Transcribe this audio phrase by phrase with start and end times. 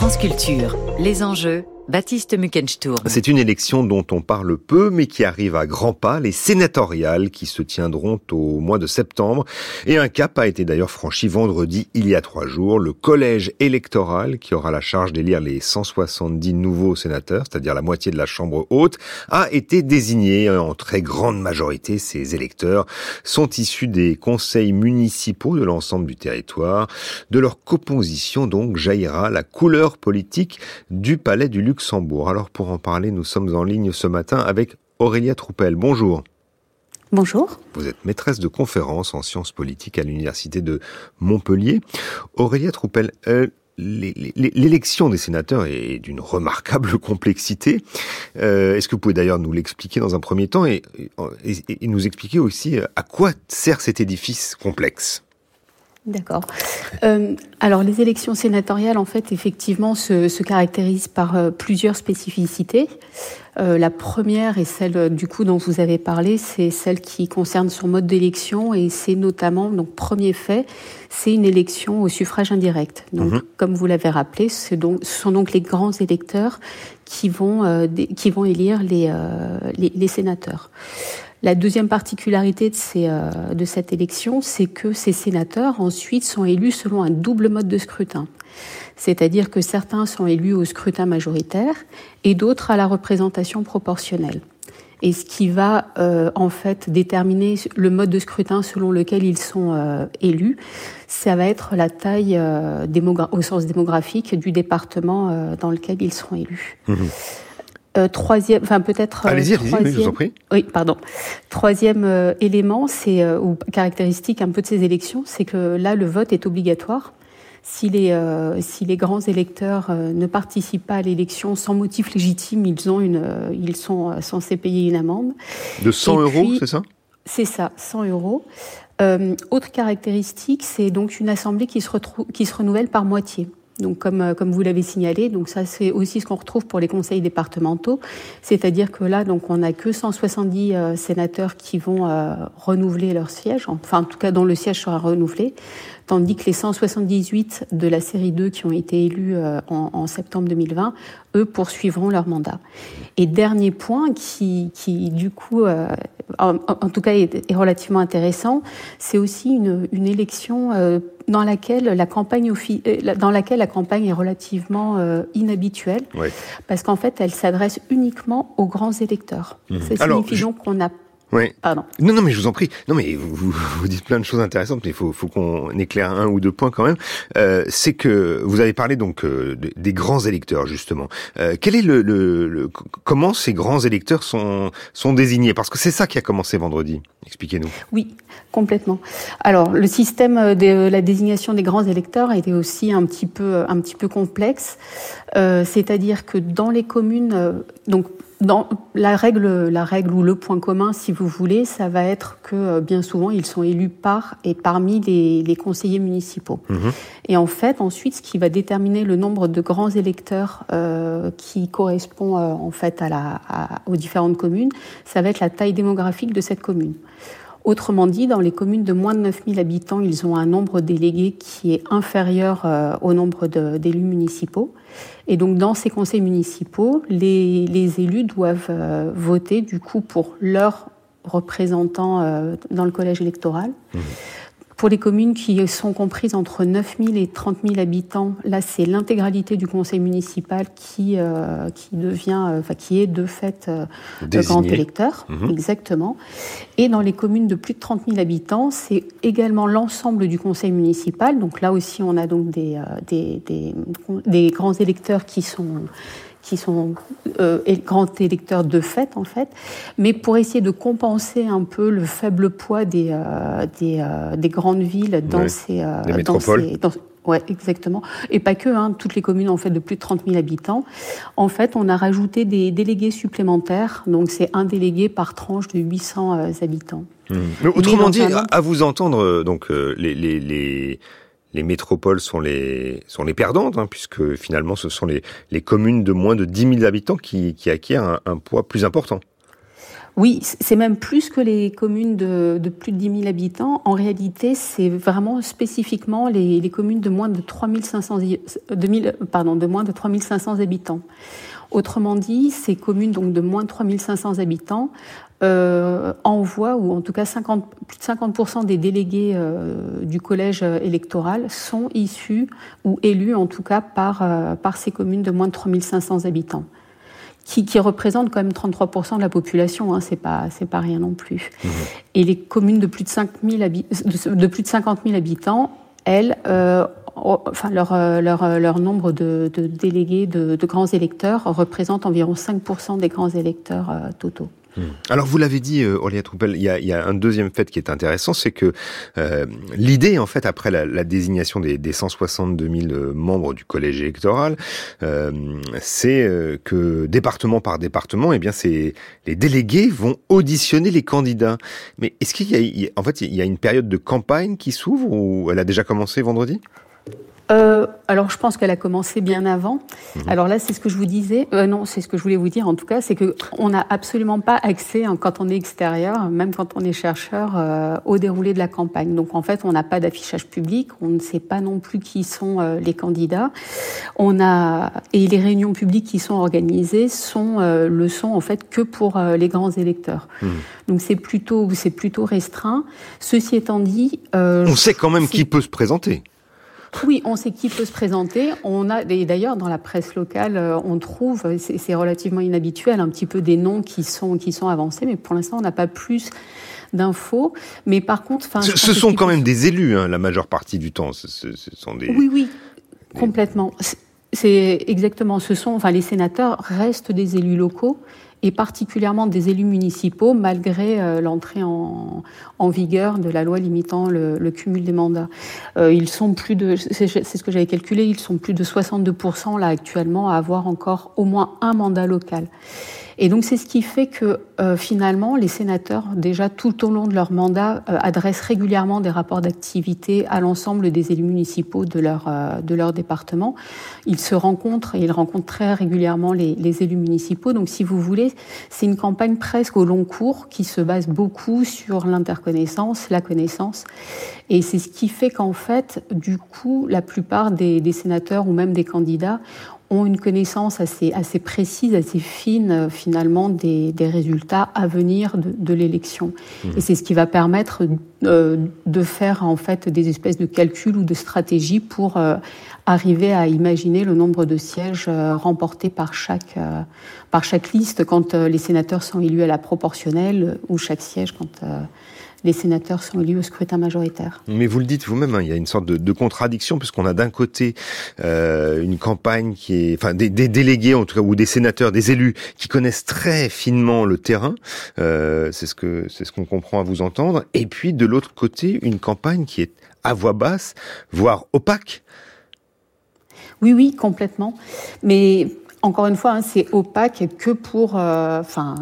[0.00, 0.16] France
[0.98, 2.36] les enjeux Baptiste.
[3.06, 7.30] C'est une élection dont on parle peu, mais qui arrive à grands pas, les sénatoriales
[7.30, 9.44] qui se tiendront au mois de septembre.
[9.86, 12.78] Et un cap a été d'ailleurs franchi vendredi, il y a trois jours.
[12.78, 18.12] Le collège électoral, qui aura la charge d'élire les 170 nouveaux sénateurs, c'est-à-dire la moitié
[18.12, 21.98] de la Chambre haute, a été désigné en très grande majorité.
[21.98, 22.86] Ces électeurs
[23.24, 26.86] sont issus des conseils municipaux de l'ensemble du territoire.
[27.30, 30.60] De leur composition, donc, jaillira la couleur politique
[30.90, 31.62] du palais du
[32.26, 35.76] Alors pour en parler, nous sommes en ligne ce matin avec Aurélia Troupel.
[35.76, 36.22] Bonjour.
[37.12, 37.58] Bonjour.
[37.74, 40.78] Vous êtes maîtresse de conférences en sciences politiques à l'université de
[41.18, 41.80] Montpellier.
[42.34, 43.48] Aurélia Troupel, euh,
[43.78, 47.82] l'élection des sénateurs est d'une remarquable complexité.
[48.36, 50.82] Euh, est-ce que vous pouvez d'ailleurs nous l'expliquer dans un premier temps et,
[51.80, 55.24] nous expliquer aussi euh, à quoi sert cet édifice complexe?
[56.06, 56.44] D'accord.
[57.04, 62.88] Euh, alors les élections sénatoriales, en fait, effectivement, se, se caractérisent par euh, plusieurs spécificités.
[63.58, 67.68] Euh, la première est celle du coup dont vous avez parlé, c'est celle qui concerne
[67.68, 70.66] son mode d'élection et c'est notamment donc premier fait,
[71.10, 73.04] c'est une élection au suffrage indirect.
[73.12, 73.42] Donc, mhm.
[73.58, 76.60] comme vous l'avez rappelé, donc, ce sont donc les grands électeurs
[77.04, 79.12] qui vont euh, qui vont élire les,
[79.76, 80.70] les, les sénateurs.
[81.42, 87.02] La deuxième particularité euh, de cette élection, c'est que ces sénateurs ensuite sont élus selon
[87.02, 88.28] un double mode de scrutin.
[88.96, 91.74] C'est-à-dire que certains sont élus au scrutin majoritaire
[92.24, 94.42] et d'autres à la représentation proportionnelle.
[95.02, 99.38] Et ce qui va euh, en fait déterminer le mode de scrutin selon lequel ils
[99.38, 100.58] sont euh, élus,
[101.08, 106.76] ça va être la taille au sens démographique du département dans lequel ils seront élus.
[106.86, 106.94] Mmh.
[107.98, 109.26] Euh, troisième, enfin peut-être.
[109.26, 110.32] Euh, allez-y, allez-y, je vous en prie.
[110.52, 110.96] Oui, pardon.
[111.48, 116.06] Troisième euh, élément, c'est ou caractéristique un peu de ces élections, c'est que là le
[116.06, 117.12] vote est obligatoire.
[117.62, 118.16] Si les
[118.60, 123.22] si les grands électeurs ne participent pas à l'élection sans motif légitime, ils ont une
[123.52, 125.32] ils sont censés payer une amende.
[125.82, 126.82] De 100 euros, c'est ça?
[127.26, 128.46] C'est ça, 100 euros.
[129.50, 133.48] autre caractéristique, c'est donc une assemblée qui se retrouve qui se renouvelle par moitié.
[133.80, 136.80] Donc, comme, euh, comme vous l'avez signalé, donc ça c'est aussi ce qu'on retrouve pour
[136.80, 138.00] les conseils départementaux,
[138.42, 143.30] c'est-à-dire que là, donc on n'a que 170 euh, sénateurs qui vont euh, renouveler leur
[143.30, 145.54] siège, enfin en tout cas dont le siège sera renouvelé,
[146.06, 149.36] tandis que les 178 de la série 2 qui ont été élus
[149.68, 150.92] en, en, septembre 2020,
[151.36, 152.58] eux poursuivront leur mandat.
[153.16, 155.64] Et dernier point qui, qui du coup,
[156.38, 156.54] en,
[156.88, 158.62] tout cas est, est relativement intéressant,
[158.98, 160.72] c'est aussi une, une élection
[161.30, 166.02] dans laquelle la campagne euh, dans laquelle la campagne est relativement euh, inhabituelle,
[166.66, 169.58] parce qu'en fait, elle s'adresse uniquement aux grands électeurs.
[169.70, 170.90] Ça signifie donc qu'on a
[171.32, 171.52] oui.
[171.62, 171.84] Pardon.
[171.98, 172.68] Non, non, mais je vous en prie.
[172.88, 176.10] Non, mais vous, vous, dites plein de choses intéressantes, mais il faut, faut qu'on éclaire
[176.10, 176.96] un ou deux points quand même.
[177.36, 181.08] Euh, c'est que vous avez parlé donc euh, des grands électeurs justement.
[181.38, 182.68] Euh, quel est le, le,
[183.04, 185.54] comment ces grands électeurs sont sont désignés?
[185.54, 187.00] Parce que c'est ça qui a commencé vendredi.
[187.26, 187.70] Expliquez-nous.
[187.92, 188.16] Oui,
[188.50, 188.98] complètement.
[189.40, 193.64] Alors, le système de la désignation des grands électeurs a été aussi un petit peu
[193.68, 194.78] un petit peu complexe.
[195.36, 198.06] Euh, c'est-à-dire que dans les communes, donc
[198.40, 202.38] dans la règle, la règle ou le point commun, si vous voulez, ça va être
[202.42, 206.60] que euh, bien souvent ils sont élus par et parmi les, les conseillers municipaux.
[206.70, 206.92] Mhm.
[207.28, 211.68] Et en fait, ensuite, ce qui va déterminer le nombre de grands électeurs euh, qui
[211.68, 213.40] correspond euh, en fait à la,
[213.86, 214.70] aux différentes communes,
[215.04, 216.94] ça va être la taille démographique de cette commune.
[217.64, 221.32] Autrement dit, dans les communes de moins de 9000 habitants, ils ont un nombre délégué
[221.32, 224.72] qui est inférieur euh, au nombre d'élus municipaux.
[225.26, 230.88] Et donc, dans ces conseils municipaux, les, élus doivent euh, voter, du coup, pour leurs
[231.24, 233.72] représentants euh, dans le collège électoral.
[233.92, 233.98] Mmh.
[234.80, 238.86] Pour les communes qui sont comprises entre 9 000 et 30 000 habitants, là, c'est
[238.86, 243.84] l'intégralité du conseil municipal qui, euh, qui devient, euh, enfin, qui est de fait euh,
[244.22, 245.26] le grand électeur.
[245.28, 245.50] Mhm.
[245.50, 246.16] Exactement.
[246.78, 250.72] Et dans les communes de plus de 30 000 habitants, c'est également l'ensemble du conseil
[250.72, 251.38] municipal.
[251.38, 253.74] Donc là aussi, on a donc des, euh, des, des,
[254.24, 255.82] des grands électeurs qui sont
[256.42, 256.94] qui sont
[257.38, 259.48] euh, grands électeurs de fait en fait,
[259.98, 264.48] mais pour essayer de compenser un peu le faible poids des euh, des, euh, des,
[264.48, 266.78] grandes villes dans ces euh, métropoles.
[266.78, 266.90] Dans
[267.26, 268.00] Ouais, exactement.
[268.30, 270.86] Et pas que, hein, toutes les communes en fait de plus de 30 000 habitants.
[271.36, 274.04] En fait, on a rajouté des délégués supplémentaires.
[274.06, 277.04] Donc, c'est un délégué par tranche de 800 habitants.
[277.28, 277.68] Mmh.
[277.76, 280.98] autrement dit, à vous entendre, donc les, les, les
[281.54, 283.02] les métropoles sont les
[283.36, 287.54] perdantes, hein, puisque finalement ce sont les, communes de moins de 10 000 habitants qui,
[287.54, 289.20] qui acquièrent un, poids plus important.
[290.16, 293.80] Oui, c'est même plus que les communes de, plus de 10 000 habitants.
[293.84, 298.18] En réalité, c'est vraiment spécifiquement les, communes de moins de 3 500,
[299.30, 301.00] pardon, de moins de 3500 habitants.
[301.70, 304.90] Autrement dit, ces communes donc de moins de 3 500 habitants
[305.42, 310.62] euh, envoient, ou en tout cas 50, plus de 50% des délégués euh, du collège
[310.62, 312.48] électoral sont issus
[312.84, 316.24] ou élus en tout cas par, euh, par ces communes de moins de 3 500
[316.24, 316.64] habitants
[317.44, 320.98] qui, qui représente quand même 33% de la population, hein, c'est pas c'est pas rien
[320.98, 321.50] non plus.
[321.64, 321.68] Mmh.
[322.14, 325.72] Et les communes de plus de, 5 000 de, de, plus de 50 000 habitants,
[326.04, 330.86] elles, euh, enfin leur, euh, leur, euh, leur nombre de, de délégués de, de, grands
[330.86, 334.48] électeurs représente environ 5% des grands électeurs euh, totaux.
[334.76, 334.82] Hmm.
[335.08, 337.90] Alors vous l'avez dit, euh, Aurélia Troupel, il y, a, un deuxième fait qui est
[337.90, 338.72] intéressant, c'est que
[339.18, 344.00] euh, l'idée, en fait, après la, désignation des, des, 162 000 euh, membres du collège
[344.00, 344.56] électoral,
[345.80, 346.28] c'est
[346.64, 348.94] que département par département, eh bien, c'est
[349.26, 351.58] les délégués vont auditionner les candidats.
[351.98, 354.72] Mais est-ce qu'il y a, en fait, il y a une période de campagne qui
[354.72, 356.60] s'ouvre ou elle a déjà commencé vendredi?
[357.50, 359.80] Euh, alors, je pense qu'elle a commencé bien avant.
[360.16, 360.22] Mhm.
[360.28, 361.48] Alors là, c'est ce que je vous disais.
[361.52, 362.68] Euh, non, c'est ce que je voulais vous dire.
[362.68, 366.30] En tout cas, c'est que on n'a absolument pas accès, hein, quand on est extérieur,
[366.30, 369.14] même quand on est chercheur, euh, au déroulé de la campagne.
[369.14, 370.88] Donc, en fait, on n'a pas d'affichage public.
[371.00, 373.50] On ne sait pas non plus qui sont les candidats.
[374.16, 378.80] On a et les réunions publiques qui sont organisées sont le sont en fait que
[378.82, 380.28] pour les grands électeurs.
[380.42, 380.50] Mhm.
[380.88, 382.84] Donc, c'est plutôt c'est plutôt restreint.
[383.18, 386.22] Ceci étant dit, on sait quand même qui peut se présenter.
[387.06, 388.50] Oui, on sait qui peut se présenter.
[388.64, 393.08] On a, et d'ailleurs, dans la presse locale, euh, on trouve, c'est relativement inhabituel, un
[393.08, 395.86] petit peu des noms qui sont, qui sont avancés, mais pour l'instant, on n'a pas
[395.86, 396.30] plus
[396.92, 397.54] d'infos.
[397.86, 400.92] Mais par contre, ce, ce sont quand même des élus, hein, la majeure partie du
[400.92, 401.12] temps.
[401.12, 402.08] Ce, ce, sont des.
[402.08, 402.48] Oui, oui,
[403.14, 403.72] complètement.
[404.32, 405.38] C'est exactement.
[405.38, 407.98] Ce sont, enfin, les sénateurs restent des élus locaux
[408.42, 412.22] et particulièrement des élus municipaux, malgré euh, l'entrée en,
[412.70, 415.28] vigueur de la loi limitant le, le cumul des mandats.
[415.76, 419.58] Euh, ils sont plus de, c'est ce que j'avais calculé, ils sont plus de 62%
[419.58, 422.46] là actuellement à avoir encore au moins un mandat local.
[423.22, 427.06] Et donc c'est ce qui fait que euh, finalement les sénateurs, déjà tout au long
[427.06, 432.00] de leur mandat, euh, adressent régulièrement des rapports d'activité à l'ensemble des élus municipaux de
[432.00, 433.56] leur, euh, de leur département.
[434.06, 437.52] Ils se rencontrent et ils rencontrent très régulièrement les, élus municipaux.
[437.52, 438.32] Donc si vous voulez,
[438.70, 443.84] c'est une campagne presque au long cours qui se base beaucoup sur l'interconnaissance, la connaissance.
[444.48, 448.72] Et c'est ce qui fait qu'en fait, du coup, la plupart des sénateurs ou même
[448.72, 449.40] des candidats
[449.90, 455.36] ont une connaissance assez, assez précise, assez fine euh, finalement des, des résultats à venir
[455.36, 456.32] de, de l'élection.
[456.64, 456.68] Mmh.
[456.76, 457.82] Et c'est ce qui va permettre
[458.24, 462.36] euh, de faire en fait des espèces de calculs ou de stratégies pour euh,
[462.84, 466.58] arriver à imaginer le nombre de sièges euh, remportés par chaque,
[467.30, 471.62] par chaque liste quand les sénateurs sont élus à la proportionnelle ou chaque siège quand
[472.44, 474.42] les sénateurs sont élus au scrutin majoritaire.
[474.48, 477.06] Mais vous le dites vous-même, hein, il y a une sorte de, de contradiction puisqu'on
[477.06, 477.74] a d'un côté
[478.24, 481.92] euh, une campagne qui est, enfin des, des, délégués en tout cas ou des sénateurs,
[481.92, 484.54] des élus qui connaissent très finement le terrain.
[484.98, 487.44] Euh, c'est ce que c'est ce qu'on comprend à vous entendre.
[487.54, 489.72] Et puis de l'autre côté, une campagne qui est
[490.04, 490.74] à voix basse,
[491.12, 492.02] voire opaque.
[493.62, 494.56] Oui, oui, complètement.
[495.02, 495.48] Mais
[495.82, 498.74] encore une fois, hein, c'est opaque que pour, euh, enfin,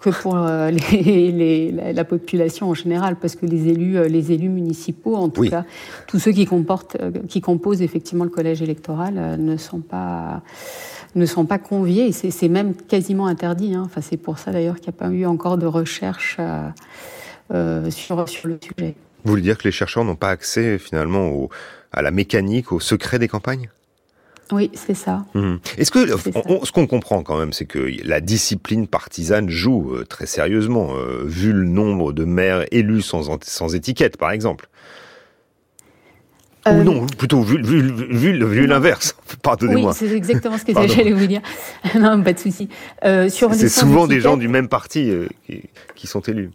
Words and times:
que 0.00 0.10
pour 0.10 0.36
euh, 0.36 0.70
les, 0.92 1.32
les, 1.32 1.92
la 1.92 2.04
population 2.04 2.70
en 2.70 2.74
général, 2.74 3.16
parce 3.16 3.34
que 3.34 3.46
les 3.46 3.68
élus, 3.68 3.98
euh, 3.98 4.08
les 4.08 4.32
élus 4.32 4.48
municipaux, 4.48 5.16
en 5.16 5.28
tout 5.28 5.42
oui. 5.42 5.50
cas, 5.50 5.64
tous 6.06 6.18
ceux 6.18 6.32
qui 6.32 6.46
comportent, 6.46 6.96
qui 7.28 7.40
composent 7.40 7.82
effectivement 7.82 8.24
le 8.24 8.30
collège 8.30 8.62
électoral, 8.62 9.38
ne 9.38 9.56
sont 9.56 9.80
pas 9.80 10.42
ne 11.16 11.26
sont 11.26 11.44
pas 11.44 11.58
conviés. 11.58 12.10
C'est 12.12 12.48
même 12.48 12.74
quasiment 12.74 13.26
interdit. 13.26 13.74
Hein. 13.74 13.82
Enfin, 13.84 14.00
c'est 14.00 14.16
pour 14.16 14.38
ça 14.38 14.50
d'ailleurs 14.50 14.76
qu'il 14.76 14.90
n'y 14.90 14.96
a 14.96 14.98
pas 14.98 15.10
eu 15.10 15.26
encore 15.26 15.58
de 15.58 15.66
recherche 15.66 16.38
sur 17.90 18.28
sur 18.28 18.48
le 18.48 18.58
sujet. 18.58 18.94
Vous 19.24 19.30
voulez 19.30 19.42
dire 19.42 19.56
que 19.56 19.64
les 19.64 19.72
chercheurs 19.72 20.04
n'ont 20.04 20.16
pas 20.16 20.30
accès 20.30 20.78
finalement 20.78 21.28
au, 21.28 21.50
à 21.92 22.02
la 22.02 22.10
mécanique, 22.10 22.72
au 22.72 22.80
secret 22.80 23.18
des 23.18 23.28
campagnes? 23.28 23.70
Oui, 24.52 24.70
c'est 24.74 24.94
ça. 24.94 25.24
Mmh. 25.34 25.56
Est-ce 25.78 25.90
que 25.90 26.34
on, 26.34 26.60
on, 26.60 26.64
ce 26.64 26.72
qu'on 26.72 26.86
comprend 26.86 27.22
quand 27.22 27.38
même, 27.38 27.52
c'est 27.52 27.64
que 27.64 27.90
la 28.04 28.20
discipline 28.20 28.86
partisane 28.86 29.48
joue 29.48 29.94
euh, 29.94 30.04
très 30.04 30.26
sérieusement, 30.26 30.94
euh, 30.94 31.22
vu 31.24 31.52
le 31.52 31.64
nombre 31.64 32.12
de 32.12 32.24
maires 32.24 32.64
élus 32.70 33.02
sans, 33.02 33.30
sans 33.42 33.74
étiquette, 33.74 34.16
par 34.16 34.30
exemple. 34.30 34.68
Euh... 36.66 36.80
Ou 36.80 36.84
non, 36.84 37.06
plutôt 37.06 37.42
vu, 37.42 37.62
vu, 37.62 37.92
vu, 37.92 38.46
vu 38.46 38.66
l'inverse. 38.66 39.16
Pardonnez-moi. 39.42 39.90
Oui, 39.90 39.96
c'est 39.98 40.14
exactement 40.14 40.56
ce 40.56 40.64
que 40.64 40.72
j'allais 40.72 41.12
vous 41.12 41.26
dire. 41.26 41.42
non, 41.98 42.22
pas 42.22 42.32
de 42.32 42.38
souci. 42.38 42.68
Euh, 43.04 43.28
c'est 43.28 43.68
souvent 43.68 44.06
des 44.06 44.20
gens 44.20 44.36
du 44.36 44.48
même 44.48 44.68
parti 44.68 45.10
euh, 45.10 45.28
qui, 45.46 45.62
qui 45.94 46.06
sont 46.06 46.20
élus. 46.20 46.50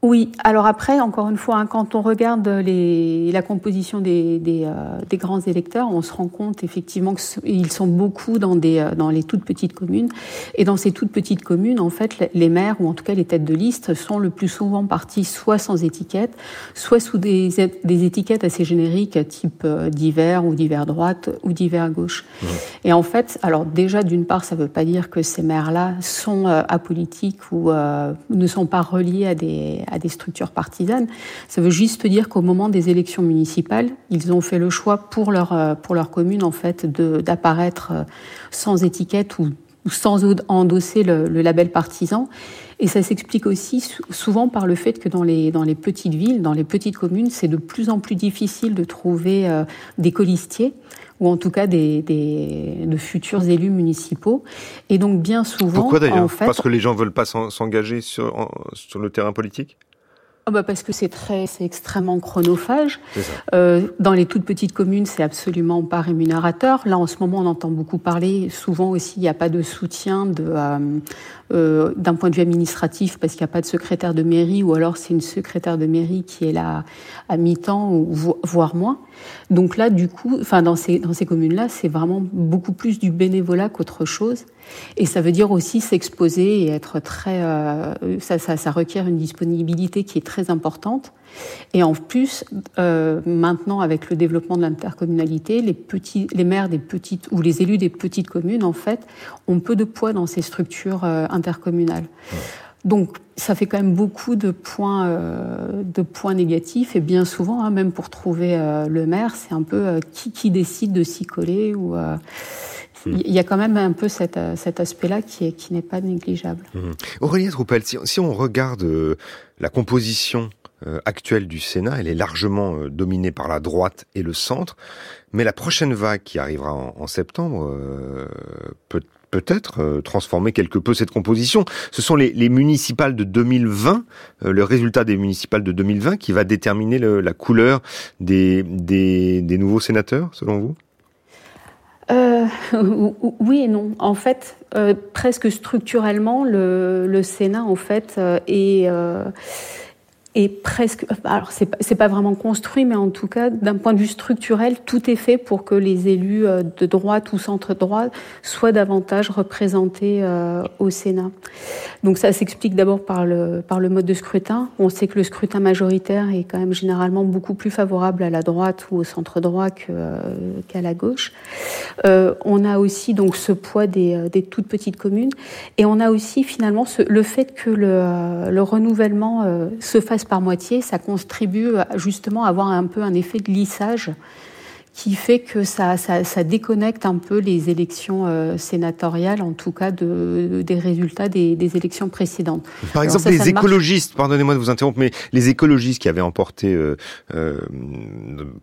Oui, 0.00 0.30
alors 0.44 0.66
après, 0.66 1.00
encore 1.00 1.28
une 1.28 1.36
fois, 1.36 1.56
hein, 1.56 1.66
quand 1.66 1.96
on 1.96 2.02
regarde 2.02 2.46
les, 2.46 3.32
la 3.32 3.42
composition 3.42 4.00
des, 4.00 4.38
des, 4.38 4.62
euh, 4.64 5.00
des, 5.10 5.16
grands 5.16 5.40
électeurs, 5.40 5.88
on 5.90 6.02
se 6.02 6.12
rend 6.12 6.28
compte 6.28 6.62
effectivement 6.62 7.16
qu'ils 7.16 7.72
sont 7.72 7.88
beaucoup 7.88 8.38
dans, 8.38 8.54
des, 8.54 8.78
euh, 8.78 8.94
dans 8.94 9.10
les 9.10 9.24
toutes 9.24 9.44
petites 9.44 9.72
communes. 9.72 10.08
Et 10.54 10.64
dans 10.64 10.76
ces 10.76 10.92
toutes 10.92 11.10
petites 11.10 11.42
communes, 11.42 11.80
en 11.80 11.90
fait, 11.90 12.30
les 12.32 12.48
maires, 12.48 12.76
ou 12.78 12.86
en 12.86 12.94
tout 12.94 13.02
cas 13.02 13.14
les 13.14 13.24
têtes 13.24 13.44
de 13.44 13.54
liste, 13.54 13.94
sont 13.94 14.20
le 14.20 14.30
plus 14.30 14.46
souvent 14.46 14.84
partis 14.86 15.24
soit 15.24 15.58
sans 15.58 15.82
étiquette, 15.82 16.30
soit 16.74 17.00
sous 17.00 17.18
des, 17.18 17.48
des 17.82 18.04
étiquettes 18.04 18.44
assez 18.44 18.64
génériques, 18.64 19.18
type 19.26 19.62
euh, 19.64 19.90
divers 19.90 20.44
ou 20.44 20.54
divers 20.54 20.86
droite 20.86 21.28
ou 21.42 21.52
divers 21.52 21.90
gauche. 21.90 22.24
Mmh. 22.40 22.46
Et 22.84 22.92
en 22.92 23.02
fait, 23.02 23.40
alors 23.42 23.64
déjà, 23.64 24.04
d'une 24.04 24.26
part, 24.26 24.44
ça 24.44 24.54
ne 24.54 24.60
veut 24.60 24.68
pas 24.68 24.84
dire 24.84 25.10
que 25.10 25.22
ces 25.22 25.42
maires-là 25.42 25.94
sont 26.00 26.46
euh, 26.46 26.62
apolitiques 26.68 27.50
ou 27.50 27.72
euh, 27.72 28.12
ne 28.30 28.46
sont 28.46 28.66
pas 28.66 28.82
reliés 28.82 29.26
à 29.26 29.34
des 29.34 29.82
à 29.90 29.98
des 29.98 30.08
structures 30.08 30.50
partisanes. 30.50 31.06
Ça 31.48 31.60
veut 31.60 31.70
juste 31.70 32.06
dire 32.06 32.28
qu'au 32.28 32.42
moment 32.42 32.68
des 32.68 32.90
élections 32.90 33.22
municipales, 33.22 33.90
ils 34.10 34.32
ont 34.32 34.40
fait 34.40 34.58
le 34.58 34.70
choix 34.70 35.08
pour 35.10 35.32
leur, 35.32 35.52
euh, 35.52 35.74
pour 35.74 35.94
leur 35.94 36.10
commune 36.10 36.42
en 36.42 36.50
fait 36.50 36.86
d'apparaître 36.86 37.92
euh, 37.92 38.04
sans 38.50 38.84
étiquette 38.84 39.38
ou 39.38 39.50
sans 39.90 40.24
endosser 40.48 41.02
le, 41.02 41.26
label 41.42 41.70
partisan. 41.70 42.28
Et 42.80 42.86
ça 42.86 43.02
s'explique 43.02 43.46
aussi 43.46 43.92
souvent 44.10 44.48
par 44.48 44.66
le 44.66 44.74
fait 44.74 44.98
que 44.98 45.08
dans 45.08 45.22
les, 45.22 45.50
dans 45.50 45.64
les 45.64 45.74
petites 45.74 46.14
villes, 46.14 46.42
dans 46.42 46.52
les 46.52 46.64
petites 46.64 46.96
communes, 46.96 47.30
c'est 47.30 47.48
de 47.48 47.56
plus 47.56 47.90
en 47.90 47.98
plus 47.98 48.14
difficile 48.14 48.74
de 48.74 48.84
trouver 48.84 49.48
euh, 49.48 49.64
des 49.98 50.12
colistiers 50.12 50.74
ou 51.20 51.28
en 51.28 51.36
tout 51.36 51.50
cas 51.50 51.66
des, 51.66 52.02
des, 52.02 52.86
de 52.86 52.96
futurs 52.96 53.48
élus 53.48 53.70
municipaux. 53.70 54.44
Et 54.88 54.98
donc 54.98 55.22
bien 55.22 55.44
souvent, 55.44 55.82
pourquoi 55.82 56.00
d'ailleurs 56.00 56.18
en 56.18 56.28
fait, 56.28 56.46
Parce 56.46 56.60
que 56.60 56.68
les 56.68 56.80
gens 56.80 56.94
veulent 56.94 57.12
pas 57.12 57.24
s'engager 57.24 58.00
sur, 58.00 58.50
sur 58.74 58.98
le 58.98 59.10
terrain 59.10 59.32
politique 59.32 59.76
ah 60.48 60.50
bah 60.50 60.62
parce 60.62 60.82
que 60.82 60.92
c'est 60.92 61.10
très, 61.10 61.46
c'est 61.46 61.62
extrêmement 61.62 62.20
chronophage. 62.20 63.00
Euh, 63.52 63.88
dans 64.00 64.14
les 64.14 64.24
toutes 64.24 64.46
petites 64.46 64.72
communes, 64.72 65.04
c'est 65.04 65.22
absolument 65.22 65.82
pas 65.82 66.00
rémunérateur. 66.00 66.80
Là, 66.86 66.96
en 66.96 67.06
ce 67.06 67.16
moment, 67.20 67.40
on 67.40 67.46
entend 67.46 67.68
beaucoup 67.68 67.98
parler. 67.98 68.48
Souvent 68.48 68.88
aussi, 68.88 69.18
il 69.18 69.20
n'y 69.20 69.28
a 69.28 69.34
pas 69.34 69.50
de 69.50 69.60
soutien 69.60 70.24
de, 70.24 70.44
euh, 70.46 71.00
euh, 71.52 71.94
d'un 71.96 72.14
point 72.14 72.28
de 72.28 72.36
vue 72.36 72.42
administratif 72.42 73.18
parce 73.18 73.32
qu'il 73.32 73.40
n'y 73.40 73.50
a 73.50 73.52
pas 73.52 73.60
de 73.60 73.66
secrétaire 73.66 74.12
de 74.12 74.22
mairie 74.22 74.62
ou 74.62 74.74
alors 74.74 74.96
c'est 74.96 75.14
une 75.14 75.22
secrétaire 75.22 75.78
de 75.78 75.86
mairie 75.86 76.24
qui 76.24 76.44
est 76.44 76.52
là 76.52 76.84
à 77.28 77.36
mi-temps 77.36 77.90
ou 77.92 78.36
voire 78.44 78.76
moins. 78.76 78.98
Donc 79.50 79.76
là, 79.76 79.88
du 79.88 80.08
coup, 80.08 80.38
enfin 80.40 80.62
dans 80.62 80.76
ces 80.76 80.98
dans 80.98 81.12
ces 81.12 81.26
communes-là, 81.26 81.68
c'est 81.68 81.88
vraiment 81.88 82.22
beaucoup 82.32 82.72
plus 82.72 82.98
du 82.98 83.10
bénévolat 83.10 83.68
qu'autre 83.68 84.04
chose. 84.04 84.44
Et 84.96 85.06
ça 85.06 85.20
veut 85.20 85.32
dire 85.32 85.50
aussi 85.50 85.80
s'exposer 85.80 86.64
et 86.64 86.68
être 86.68 87.00
très. 87.00 87.42
Euh, 87.42 87.94
ça, 88.20 88.38
ça, 88.38 88.56
ça, 88.56 88.70
requiert 88.70 89.06
une 89.06 89.16
disponibilité 89.16 90.04
qui 90.04 90.18
est 90.18 90.26
très 90.26 90.50
importante. 90.50 91.12
Et 91.74 91.82
en 91.82 91.92
plus, 91.92 92.44
euh, 92.78 93.20
maintenant, 93.26 93.80
avec 93.80 94.10
le 94.10 94.16
développement 94.16 94.56
de 94.56 94.62
l'intercommunalité, 94.62 95.60
les, 95.60 95.74
petits, 95.74 96.26
les 96.32 96.44
maires 96.44 96.68
des 96.68 96.78
petites 96.78 97.28
ou 97.30 97.42
les 97.42 97.62
élus 97.62 97.78
des 97.78 97.90
petites 97.90 98.28
communes, 98.28 98.64
en 98.64 98.72
fait, 98.72 99.00
ont 99.46 99.60
peu 99.60 99.76
de 99.76 99.84
poids 99.84 100.12
dans 100.12 100.26
ces 100.26 100.42
structures 100.42 101.04
euh, 101.04 101.26
intercommunales. 101.30 102.04
Donc, 102.84 103.18
ça 103.36 103.54
fait 103.54 103.66
quand 103.66 103.76
même 103.76 103.94
beaucoup 103.94 104.34
de 104.34 104.50
points, 104.50 105.06
euh, 105.06 105.82
de 105.82 106.02
points 106.02 106.34
négatifs. 106.34 106.96
Et 106.96 107.00
bien 107.00 107.24
souvent, 107.24 107.62
hein, 107.62 107.70
même 107.70 107.92
pour 107.92 108.08
trouver 108.08 108.56
le 108.88 109.06
maire, 109.06 109.34
c'est 109.34 109.52
un 109.52 109.62
peu 109.62 110.00
qui, 110.12 110.32
qui, 110.32 110.50
décide 110.50 110.92
de 110.92 111.02
s'y 111.02 111.26
coller 111.26 111.74
ou 111.74 111.96
il 113.06 113.32
y 113.32 113.38
a 113.38 113.44
quand 113.44 113.56
même 113.56 113.76
un 113.76 113.92
peu 113.92 114.08
cet, 114.08 114.38
cet 114.56 114.80
aspect-là 114.80 115.22
qui, 115.22 115.52
qui 115.52 115.72
n'est 115.72 115.82
pas 115.82 116.00
négligeable. 116.00 116.64
Mmh. 116.74 116.80
Aurélie 117.20 117.48
Troupel, 117.48 117.84
si, 117.84 117.96
si, 118.04 118.20
on 118.20 118.32
regarde 118.32 118.84
la 119.60 119.68
composition 119.68 120.50
actuelle 121.04 121.48
du 121.48 121.58
Sénat, 121.58 121.96
elle 121.98 122.08
est 122.08 122.14
largement 122.14 122.86
dominée 122.88 123.32
par 123.32 123.48
la 123.48 123.60
droite 123.60 124.06
et 124.14 124.22
le 124.22 124.32
centre, 124.32 124.76
mais 125.32 125.44
la 125.44 125.52
prochaine 125.52 125.92
vague 125.92 126.22
qui 126.22 126.38
arrivera 126.38 126.72
en, 126.72 127.06
septembre 127.06 127.76
peut 128.88 129.00
peut-être 129.30 129.80
euh, 129.80 130.00
transformer 130.00 130.52
quelque 130.52 130.78
peu 130.78 130.94
cette 130.94 131.10
composition. 131.10 131.64
Ce 131.90 132.02
sont 132.02 132.16
les, 132.16 132.32
les 132.32 132.48
municipales 132.48 133.14
de 133.14 133.24
2020, 133.24 134.04
euh, 134.44 134.52
le 134.52 134.64
résultat 134.64 135.04
des 135.04 135.16
municipales 135.16 135.62
de 135.62 135.72
2020 135.72 136.16
qui 136.16 136.32
va 136.32 136.44
déterminer 136.44 136.98
la 136.98 137.32
couleur 137.32 137.80
des, 138.20 138.62
des, 138.62 139.58
nouveaux 139.58 139.80
sénateurs, 139.80 140.30
selon 140.32 140.58
vous? 140.58 140.74
Euh, 142.10 142.46
oui 143.40 143.60
et 143.64 143.68
non. 143.68 143.92
En 143.98 144.14
fait, 144.14 144.56
euh, 144.74 144.94
presque 145.12 145.50
structurellement, 145.50 146.44
le, 146.44 147.06
le, 147.06 147.22
Sénat 147.22 147.64
en 147.64 147.76
fait 147.76 148.18
est 148.46 148.88
presque, 150.46 151.04
alors 151.24 151.50
c'est 151.50 151.66
pas, 151.66 151.96
pas 151.96 152.06
vraiment 152.06 152.36
construit, 152.36 152.84
mais 152.84 152.94
en 152.94 153.10
tout 153.10 153.26
cas, 153.26 153.50
d'un 153.50 153.74
point 153.74 153.92
de 153.92 153.98
vue 153.98 154.06
structurel, 154.06 154.76
tout 154.86 155.10
est 155.10 155.16
fait 155.16 155.36
pour 155.36 155.64
que 155.64 155.74
les 155.74 156.06
élus 156.06 156.46
euh, 156.46 156.62
de 156.62 156.86
droite 156.86 157.32
ou 157.32 157.38
centre 157.38 157.74
droite 157.74 158.12
soient 158.44 158.70
davantage 158.70 159.30
représentés 159.30 160.20
euh, 160.22 160.62
au 160.78 160.90
Sénat. 160.90 161.32
Donc 162.04 162.18
ça 162.18 162.30
s'explique 162.32 162.76
d'abord 162.76 163.04
par 163.04 163.26
le, 163.26 163.64
par 163.66 163.80
le 163.80 163.88
mode 163.88 164.04
de 164.04 164.14
scrutin. 164.14 164.68
On 164.78 164.90
sait 164.90 165.08
que 165.08 165.18
le 165.18 165.24
scrutin 165.24 165.58
majoritaire 165.58 166.30
est 166.32 166.44
quand 166.44 166.60
même 166.60 166.72
généralement 166.72 167.24
beaucoup 167.24 167.54
plus 167.54 167.70
favorable 167.70 168.22
à 168.22 168.30
la 168.30 168.42
droite 168.42 168.86
ou 168.92 168.98
au 168.98 169.04
centre 169.04 169.40
droit 169.40 169.68
euh, 169.90 170.20
qu'à 170.68 170.82
la 170.82 170.94
gauche. 170.94 171.32
On 172.44 172.64
a 172.64 172.78
aussi 172.78 173.12
donc 173.12 173.34
ce 173.34 173.50
poids 173.50 173.88
des, 173.88 174.28
des, 174.30 174.42
toutes 174.42 174.68
petites 174.68 174.96
communes, 174.96 175.30
et 175.78 175.84
on 175.84 175.98
a 175.98 176.10
aussi 176.10 176.44
finalement 176.44 176.84
le 177.08 177.22
fait 177.22 177.54
que 177.54 177.70
le, 177.70 178.50
le 178.50 178.62
renouvellement 178.62 179.44
se 179.80 180.00
fasse 180.00 180.24
par 180.28 180.40
moitié, 180.40 180.80
ça 180.82 180.98
contribue 180.98 181.72
justement 181.96 182.44
à 182.44 182.48
avoir 182.48 182.68
un 182.68 182.86
peu 182.86 183.02
un 183.02 183.14
effet 183.14 183.38
de 183.38 183.50
lissage 183.50 184.10
qui 184.98 185.14
fait 185.14 185.38
que 185.38 185.62
ça, 185.62 185.96
ça, 185.96 186.24
ça, 186.24 186.42
déconnecte 186.42 187.06
un 187.06 187.18
peu 187.18 187.38
les 187.38 187.70
élections 187.70 188.26
euh, 188.26 188.58
sénatoriales, 188.58 189.42
en 189.42 189.52
tout 189.52 189.70
cas 189.70 189.92
de, 189.92 190.64
des 190.66 190.76
résultats 190.76 191.28
des, 191.28 191.54
des, 191.54 191.76
élections 191.76 192.08
précédentes. 192.08 192.66
Par 192.92 193.04
exemple, 193.04 193.28
les 193.28 193.48
écologistes, 193.48 194.16
pardonnez-moi 194.16 194.54
de 194.54 194.58
vous 194.58 194.70
interrompre, 194.70 194.98
mais 194.98 195.12
les 195.30 195.50
écologistes 195.50 196.02
qui 196.02 196.08
avaient 196.08 196.20
emporté 196.20 196.74
euh, 196.74 196.96
euh, 197.32 197.60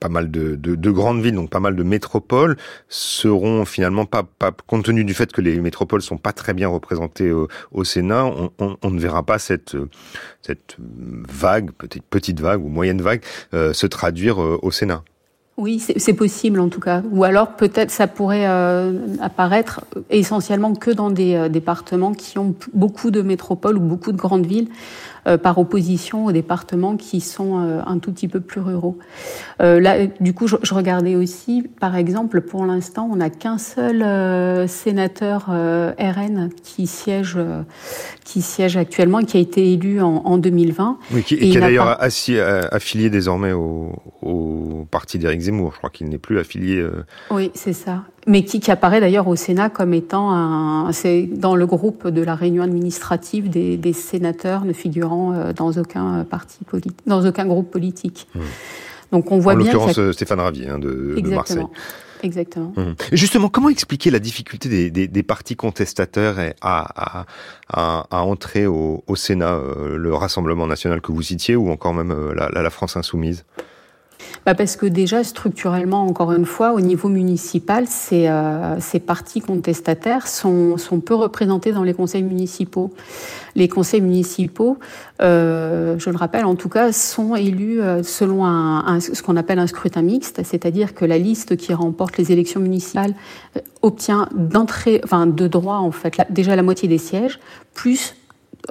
pas 0.01 0.09
mal 0.09 0.29
de, 0.29 0.55
de, 0.55 0.75
de, 0.75 0.91
grandes 0.91 1.21
villes, 1.21 1.35
donc 1.35 1.49
pas 1.49 1.61
mal 1.61 1.73
de 1.77 1.83
métropoles, 1.83 2.57
seront 2.89 3.63
finalement 3.63 4.05
pas, 4.05 4.23
pas, 4.23 4.51
compte 4.51 4.83
tenu 4.83 5.05
du 5.05 5.13
fait 5.13 5.31
que 5.31 5.39
les 5.39 5.61
métropoles 5.61 6.01
sont 6.01 6.17
pas 6.17 6.33
très 6.33 6.53
bien 6.53 6.67
représentées 6.67 7.31
au, 7.31 7.47
au 7.71 7.85
Sénat, 7.85 8.25
on, 8.25 8.51
on, 8.59 8.75
on, 8.81 8.91
ne 8.91 8.99
verra 8.99 9.23
pas 9.23 9.39
cette, 9.39 9.77
cette 10.41 10.75
vague, 10.79 11.71
peut-être 11.71 12.03
petite 12.03 12.41
vague 12.41 12.61
ou 12.61 12.67
moyenne 12.67 13.01
vague, 13.01 13.21
euh, 13.53 13.71
se 13.71 13.87
traduire 13.87 14.37
au 14.37 14.69
Sénat. 14.71 15.01
Oui, 15.57 15.79
c'est 15.79 16.13
possible 16.13 16.59
en 16.59 16.67
tout 16.67 16.81
cas. 16.81 17.01
Ou 17.11 17.23
alors 17.23 17.55
peut-être 17.55 17.89
ça 17.89 18.07
pourrait 18.07 18.45
euh, 18.45 18.91
apparaître 19.21 19.85
essentiellement 20.09 20.73
que 20.73 20.91
dans 20.91 21.09
des 21.09 21.35
euh, 21.35 21.47
départements 21.47 22.13
qui 22.13 22.37
ont 22.37 22.53
beaucoup 22.73 23.09
de 23.09 23.21
métropoles 23.21 23.77
ou 23.77 23.81
beaucoup 23.81 24.11
de 24.11 24.17
grandes 24.17 24.45
villes. 24.45 24.67
Euh, 25.27 25.39
par 25.39 25.57
opposition 25.57 26.25
aux 26.27 26.31
départements 26.31 26.97
qui 26.97 27.19
sont 27.19 27.59
euh, 27.59 27.81
un 27.87 27.97
tout 27.97 28.11
petit 28.11 28.27
peu 28.27 28.39
plus 28.41 28.61
ruraux. 28.61 28.99
Euh, 29.59 29.79
là, 29.79 30.05
du 30.19 30.35
coup, 30.35 30.45
je, 30.47 30.55
je, 30.61 30.71
regardais 30.75 31.15
aussi, 31.15 31.63
par 31.79 31.95
exemple, 31.95 32.41
pour 32.41 32.63
l'instant, 32.63 33.09
on 33.11 33.15
n'a 33.15 33.31
qu'un 33.31 33.57
seul 33.57 34.69
sénateur 34.69 35.47
RN 35.47 36.49
qui 36.61 36.85
siège, 36.85 37.39
qui 38.23 38.43
siège 38.43 38.77
actuellement 38.77 39.17
et 39.17 39.25
qui 39.25 39.37
a 39.37 39.39
été 39.39 39.73
élu 39.73 39.99
en, 39.99 40.21
en 40.25 40.37
2020. 40.37 40.99
Oui, 41.11 41.23
qui, 41.23 41.33
et 41.33 41.49
qui 41.49 41.57
est 41.57 41.59
d'ailleurs 41.59 41.97
affilié 41.99 43.09
désormais 43.09 43.51
au, 43.51 43.93
au 44.21 44.85
parti 44.91 45.17
d'Éric 45.17 45.41
Zemmour. 45.41 45.71
Je 45.73 45.77
crois 45.79 45.89
qu'il 45.89 46.07
n'est 46.07 46.19
plus 46.19 46.37
affilié. 46.37 46.85
Oui, 47.31 47.49
c'est 47.55 47.73
ça 47.73 48.03
mais 48.27 48.43
qui, 48.43 48.59
qui 48.59 48.71
apparaît 48.71 48.99
d'ailleurs 48.99 49.27
au 49.27 49.35
Sénat 49.35 49.69
comme 49.69 49.93
étant 49.93 50.31
un, 50.31 50.91
c'est 50.91 51.23
dans 51.23 51.55
le 51.55 51.65
groupe 51.65 52.07
de 52.07 52.21
la 52.21 52.35
réunion 52.35 52.63
administrative 52.63 53.49
des, 53.49 53.77
des 53.77 53.93
sénateurs 53.93 54.65
ne 54.65 54.73
figurant 54.73 55.33
euh, 55.33 55.53
dans 55.53 55.71
aucun 55.73 56.23
parti 56.23 56.63
politique, 56.63 56.97
dans 57.05 57.25
aucun 57.25 57.45
groupe 57.45 57.69
politique. 57.69 58.27
Mmh. 58.33 58.39
Donc 59.11 59.31
on 59.31 59.39
voit 59.39 59.53
en 59.53 59.57
bien. 59.57 59.71
En 59.71 59.73
l'occurrence, 59.73 59.97
a... 59.99 60.13
Stéphane 60.13 60.39
Ravier 60.39 60.69
hein, 60.69 60.79
de, 60.79 61.15
de, 61.19 61.29
Marseille. 61.29 61.65
Exactement. 62.23 62.73
Mmh. 62.75 62.93
Justement, 63.11 63.49
comment 63.49 63.69
expliquer 63.69 64.09
la 64.09 64.19
difficulté 64.19 64.69
des, 64.69 64.89
des, 64.89 65.07
des 65.07 65.23
partis 65.23 65.55
contestateurs 65.55 66.37
à, 66.61 67.21
à, 67.21 67.25
à, 67.71 68.07
à 68.09 68.21
entrer 68.23 68.65
au, 68.65 69.03
au 69.05 69.15
Sénat, 69.15 69.53
euh, 69.53 69.97
le 69.97 70.13
Rassemblement 70.15 70.65
national 70.65 71.01
que 71.01 71.11
vous 71.11 71.21
citiez, 71.21 71.55
ou 71.55 71.69
encore 71.69 71.93
même 71.93 72.11
euh, 72.11 72.33
la, 72.33 72.49
la 72.49 72.69
France 72.71 72.97
insoumise? 72.97 73.45
Bah 74.45 74.55
Parce 74.55 74.75
que 74.75 74.85
déjà, 74.85 75.23
structurellement, 75.23 76.05
encore 76.05 76.31
une 76.31 76.45
fois, 76.45 76.73
au 76.73 76.81
niveau 76.81 77.09
municipal, 77.09 77.85
ces, 77.87 78.27
euh, 78.27 78.79
ces 78.79 78.99
partis 78.99 79.41
contestataires 79.41 80.27
sont, 80.27 80.77
sont 80.77 80.99
peu 80.99 81.15
représentés 81.15 81.71
dans 81.71 81.83
les 81.83 81.93
conseils 81.93 82.23
municipaux. 82.23 82.91
Les 83.55 83.69
conseils 83.69 84.01
municipaux, 84.01 84.77
euh, 85.21 85.97
je 85.97 86.09
le 86.09 86.17
rappelle, 86.17 86.45
en 86.45 86.55
tout 86.55 86.67
cas, 86.67 86.91
sont 86.91 87.35
élus 87.35 87.81
euh, 87.81 88.03
selon 88.03 88.45
un, 88.45 88.99
ce 88.99 89.21
qu'on 89.21 89.37
appelle 89.37 89.59
un 89.59 89.67
scrutin 89.67 90.01
mixte, 90.01 90.41
c'est-à-dire 90.43 90.93
que 90.93 91.05
la 91.05 91.17
liste 91.17 91.55
qui 91.55 91.73
remporte 91.73 92.17
les 92.17 92.33
élections 92.33 92.59
municipales 92.59 93.13
euh, 93.55 93.61
obtient 93.81 94.27
d'entrée, 94.35 94.99
enfin 95.05 95.25
de 95.25 95.47
droit 95.47 95.77
en 95.77 95.91
fait, 95.91 96.17
déjà 96.29 96.55
la 96.55 96.63
moitié 96.63 96.89
des 96.89 96.97
sièges, 96.97 97.39
plus 97.73 98.15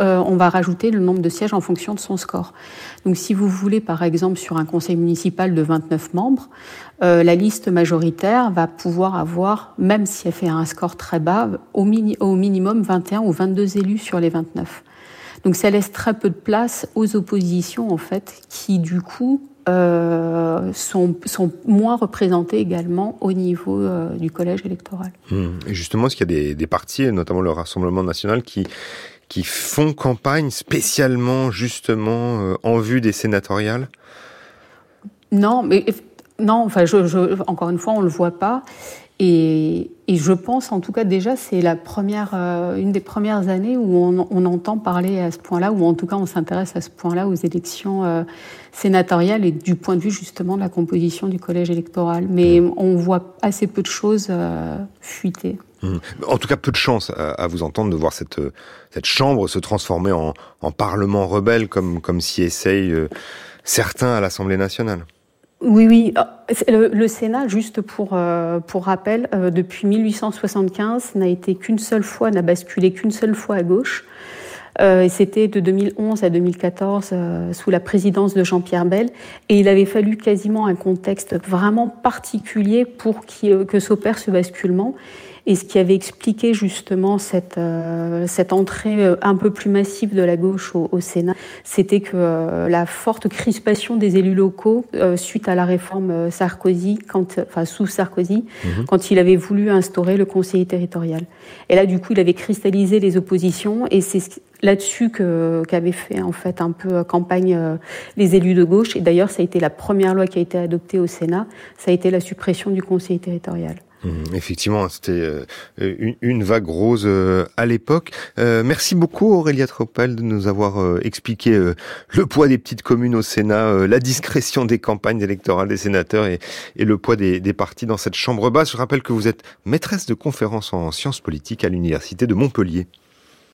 euh, 0.00 0.22
on 0.26 0.36
va 0.36 0.48
rajouter 0.48 0.90
le 0.90 0.98
nombre 0.98 1.20
de 1.20 1.28
sièges 1.28 1.52
en 1.52 1.60
fonction 1.60 1.94
de 1.94 2.00
son 2.00 2.16
score. 2.16 2.52
Donc 3.04 3.16
si 3.16 3.34
vous 3.34 3.48
voulez, 3.48 3.80
par 3.80 4.02
exemple, 4.02 4.38
sur 4.38 4.56
un 4.56 4.64
conseil 4.64 4.96
municipal 4.96 5.54
de 5.54 5.62
29 5.62 6.14
membres, 6.14 6.48
euh, 7.02 7.22
la 7.22 7.34
liste 7.34 7.68
majoritaire 7.68 8.50
va 8.50 8.66
pouvoir 8.66 9.16
avoir, 9.16 9.74
même 9.78 10.06
si 10.06 10.26
elle 10.26 10.34
fait 10.34 10.48
un 10.48 10.64
score 10.64 10.96
très 10.96 11.20
bas, 11.20 11.48
au, 11.72 11.84
mini, 11.84 12.16
au 12.20 12.34
minimum 12.34 12.82
21 12.82 13.20
ou 13.20 13.32
22 13.32 13.78
élus 13.78 13.98
sur 13.98 14.20
les 14.20 14.30
29. 14.30 14.82
Donc 15.44 15.56
ça 15.56 15.70
laisse 15.70 15.92
très 15.92 16.14
peu 16.14 16.30
de 16.30 16.34
place 16.34 16.88
aux 16.94 17.16
oppositions, 17.16 17.92
en 17.92 17.98
fait, 17.98 18.42
qui 18.48 18.78
du 18.78 19.02
coup 19.02 19.42
euh, 19.68 20.72
sont, 20.72 21.14
moins 21.66 21.96
représentées 21.96 22.58
également 22.58 23.18
au 23.20 23.32
niveau 23.32 23.82
du 24.16 24.30
collège 24.30 24.62
électoral. 24.64 25.12
Mmh. 25.30 25.48
Justement, 25.66 26.06
est-ce 26.06 26.16
qu'il 26.16 26.30
y 26.30 26.34
a 26.34 26.40
des, 26.40 26.54
des 26.54 26.66
partis, 26.66 27.12
notamment 27.12 27.42
le 27.42 27.50
Rassemblement 27.50 28.02
national, 28.02 28.42
qui, 28.42 28.66
qui 29.28 29.42
font 29.44 29.92
campagne 29.92 30.50
spécialement 30.50 31.50
justement 31.50 32.40
euh, 32.40 32.54
en 32.62 32.78
vue 32.78 33.00
des 33.00 33.12
sénatoriales? 33.12 33.88
Non, 35.32 35.62
mais 35.62 35.84
non, 36.38 36.62
enfin, 36.64 36.84
je, 36.84 37.06
je, 37.06 37.42
encore 37.46 37.70
une 37.70 37.78
fois, 37.78 37.94
on 37.94 38.00
le 38.00 38.08
voit 38.08 38.38
pas. 38.38 38.62
Et, 39.20 39.90
je 40.08 40.32
pense, 40.32 40.72
en 40.72 40.80
tout 40.80 40.92
cas, 40.92 41.04
déjà, 41.04 41.36
c'est 41.36 41.60
la 41.60 41.76
première, 41.76 42.32
euh, 42.34 42.76
une 42.76 42.90
des 42.90 43.00
premières 43.00 43.48
années 43.48 43.76
où 43.76 43.96
on, 43.96 44.44
entend 44.44 44.76
parler 44.76 45.20
à 45.20 45.30
ce 45.30 45.38
point-là, 45.38 45.72
ou 45.72 45.84
en 45.84 45.94
tout 45.94 46.06
cas, 46.06 46.16
on 46.16 46.26
s'intéresse 46.26 46.74
à 46.74 46.80
ce 46.80 46.90
point-là 46.90 47.28
aux 47.28 47.34
élections 47.34 48.04
euh, 48.04 48.24
sénatoriales 48.72 49.44
et 49.44 49.52
du 49.52 49.76
point 49.76 49.94
de 49.96 50.00
vue 50.00 50.10
justement 50.10 50.56
de 50.56 50.60
la 50.60 50.68
composition 50.68 51.28
du 51.28 51.38
collège 51.38 51.70
électoral. 51.70 52.26
Mais 52.28 52.60
on 52.76 52.96
voit 52.96 53.36
assez 53.40 53.66
peu 53.66 53.82
de 53.82 53.86
choses 53.86 54.26
euh, 54.30 54.76
fuiter. 55.00 55.58
Mmh. 55.84 55.98
En 56.26 56.38
tout 56.38 56.48
cas, 56.48 56.56
peu 56.56 56.70
de 56.70 56.76
chance 56.76 57.12
à, 57.16 57.46
vous 57.46 57.62
entendre 57.62 57.90
de 57.90 57.96
voir 57.96 58.12
cette, 58.12 58.40
cette 58.90 59.06
chambre 59.06 59.48
se 59.48 59.58
transformer 59.58 60.12
en, 60.12 60.34
en 60.60 60.70
parlement 60.72 61.26
rebelle, 61.26 61.68
comme, 61.68 62.00
comme 62.00 62.20
s'y 62.20 62.42
essayent 62.42 62.94
certains 63.64 64.14
à 64.14 64.20
l'Assemblée 64.20 64.56
nationale. 64.56 65.04
Oui, 65.64 65.86
oui. 65.88 66.12
Ah, 66.16 66.44
le, 66.68 67.08
Sénat, 67.08 67.48
juste 67.48 67.80
pour, 67.80 68.10
euh, 68.12 68.60
pour 68.60 68.84
rappel, 68.84 69.28
euh, 69.34 69.50
depuis 69.50 69.86
1875, 69.86 71.14
n'a 71.14 71.26
été 71.26 71.54
qu'une 71.54 71.78
seule 71.78 72.02
fois, 72.02 72.30
n'a 72.30 72.42
basculé 72.42 72.92
qu'une 72.92 73.10
seule 73.10 73.34
fois 73.34 73.56
à 73.56 73.62
gauche. 73.62 74.04
Euh, 74.80 75.06
C'était 75.08 75.48
de 75.48 75.60
2011 75.60 76.24
à 76.24 76.30
2014 76.30 77.10
euh, 77.12 77.52
sous 77.52 77.70
la 77.70 77.80
présidence 77.80 78.34
de 78.34 78.44
Jean-Pierre 78.44 78.84
Bell. 78.84 79.08
Et 79.48 79.58
il 79.58 79.68
avait 79.68 79.86
fallu 79.86 80.16
quasiment 80.16 80.66
un 80.66 80.74
contexte 80.74 81.36
vraiment 81.46 81.88
particulier 81.88 82.84
pour 82.84 83.24
que 83.24 83.80
s'opère 83.80 84.18
ce 84.18 84.30
basculement. 84.30 84.94
Et 85.46 85.56
ce 85.56 85.64
qui 85.64 85.78
avait 85.78 85.94
expliqué 85.94 86.54
justement 86.54 87.18
cette, 87.18 87.58
euh, 87.58 88.26
cette 88.26 88.52
entrée 88.54 89.04
euh, 89.04 89.16
un 89.20 89.36
peu 89.36 89.50
plus 89.50 89.68
massive 89.68 90.14
de 90.14 90.22
la 90.22 90.36
gauche 90.38 90.74
au, 90.74 91.00
Sénat, 91.00 91.34
c'était 91.64 92.00
que 92.00 92.12
euh, 92.14 92.68
la 92.68 92.86
forte 92.86 93.28
crispation 93.28 93.96
des 93.96 94.16
élus 94.16 94.34
locaux 94.34 94.86
suite 95.16 95.48
à 95.48 95.54
la 95.54 95.64
réforme 95.64 96.30
Sarkozy, 96.30 96.98
quand, 97.06 97.38
enfin 97.40 97.64
sous 97.64 97.86
Sarkozy, 97.86 98.44
mhm. 98.64 98.86
quand 98.86 99.10
il 99.10 99.18
avait 99.18 99.36
voulu 99.36 99.70
instaurer 99.70 100.16
le 100.16 100.24
conseiller 100.24 100.64
territorial. 100.64 101.22
Et 101.68 101.74
là, 101.74 101.84
du 101.84 101.98
coup, 101.98 102.12
il 102.12 102.20
avait 102.20 102.34
cristallisé 102.34 103.00
les 103.00 103.16
oppositions 103.16 103.86
et 103.90 104.00
c'est 104.00 104.40
là-dessus 104.62 105.10
qu'avaient 105.10 105.92
fait 105.92 106.22
en 106.22 106.32
fait 106.32 106.60
un 106.60 106.70
peu 106.70 107.04
campagne 107.04 107.58
les 108.16 108.34
élus 108.34 108.54
de 108.54 108.64
gauche. 108.64 108.96
Et 108.96 109.00
d'ailleurs, 109.00 109.30
ça 109.30 109.42
a 109.42 109.44
été 109.44 109.60
la 109.60 109.70
première 109.70 110.14
loi 110.14 110.26
qui 110.26 110.38
a 110.38 110.42
été 110.42 110.56
adoptée 110.56 110.98
au 110.98 111.06
Sénat. 111.06 111.46
Ça 111.76 111.90
a 111.90 111.94
été 111.94 112.10
la 112.10 112.20
suppression 112.20 112.70
du 112.70 112.82
conseiller 112.82 113.18
territorial. 113.18 113.74
Mmh, 114.04 114.34
effectivement, 114.34 114.88
c'était 114.88 115.12
euh, 115.12 115.44
une, 116.20 116.44
vague 116.44 116.66
rose 116.66 117.04
euh, 117.06 117.46
à 117.56 117.64
l'époque. 117.64 118.10
Euh, 118.38 118.62
merci 118.62 118.94
beaucoup 118.94 119.32
Aurélia 119.32 119.66
Tropel 119.66 120.14
de 120.14 120.22
nous 120.22 120.46
avoir 120.46 120.98
expliqué 121.02 121.50
le 122.08 122.26
poids 122.26 122.48
des 122.48 122.58
petites 122.58 122.82
communes 122.82 123.14
au 123.14 123.22
Sénat, 123.22 123.86
la 123.86 123.98
discrétion 123.98 124.64
des 124.64 124.78
campagnes 124.78 125.20
électorales 125.20 125.68
des 125.68 125.76
sénateurs 125.76 126.26
et, 126.26 126.38
le 126.76 126.98
poids 126.98 127.16
des, 127.16 127.40
des, 127.40 127.52
partis 127.52 127.86
dans 127.86 127.96
cette 127.96 128.14
chambre 128.14 128.50
basse. 128.50 128.72
Je 128.72 128.76
rappelle 128.76 129.02
que 129.02 129.12
vous 129.12 129.28
êtes 129.28 129.42
maîtresse 129.64 130.06
de 130.06 130.14
conférences 130.14 130.72
en 130.72 130.90
sciences 130.90 131.20
politiques 131.20 131.64
à 131.64 131.68
l'université 131.68 132.26
de 132.26 132.34
Montpellier. 132.34 132.86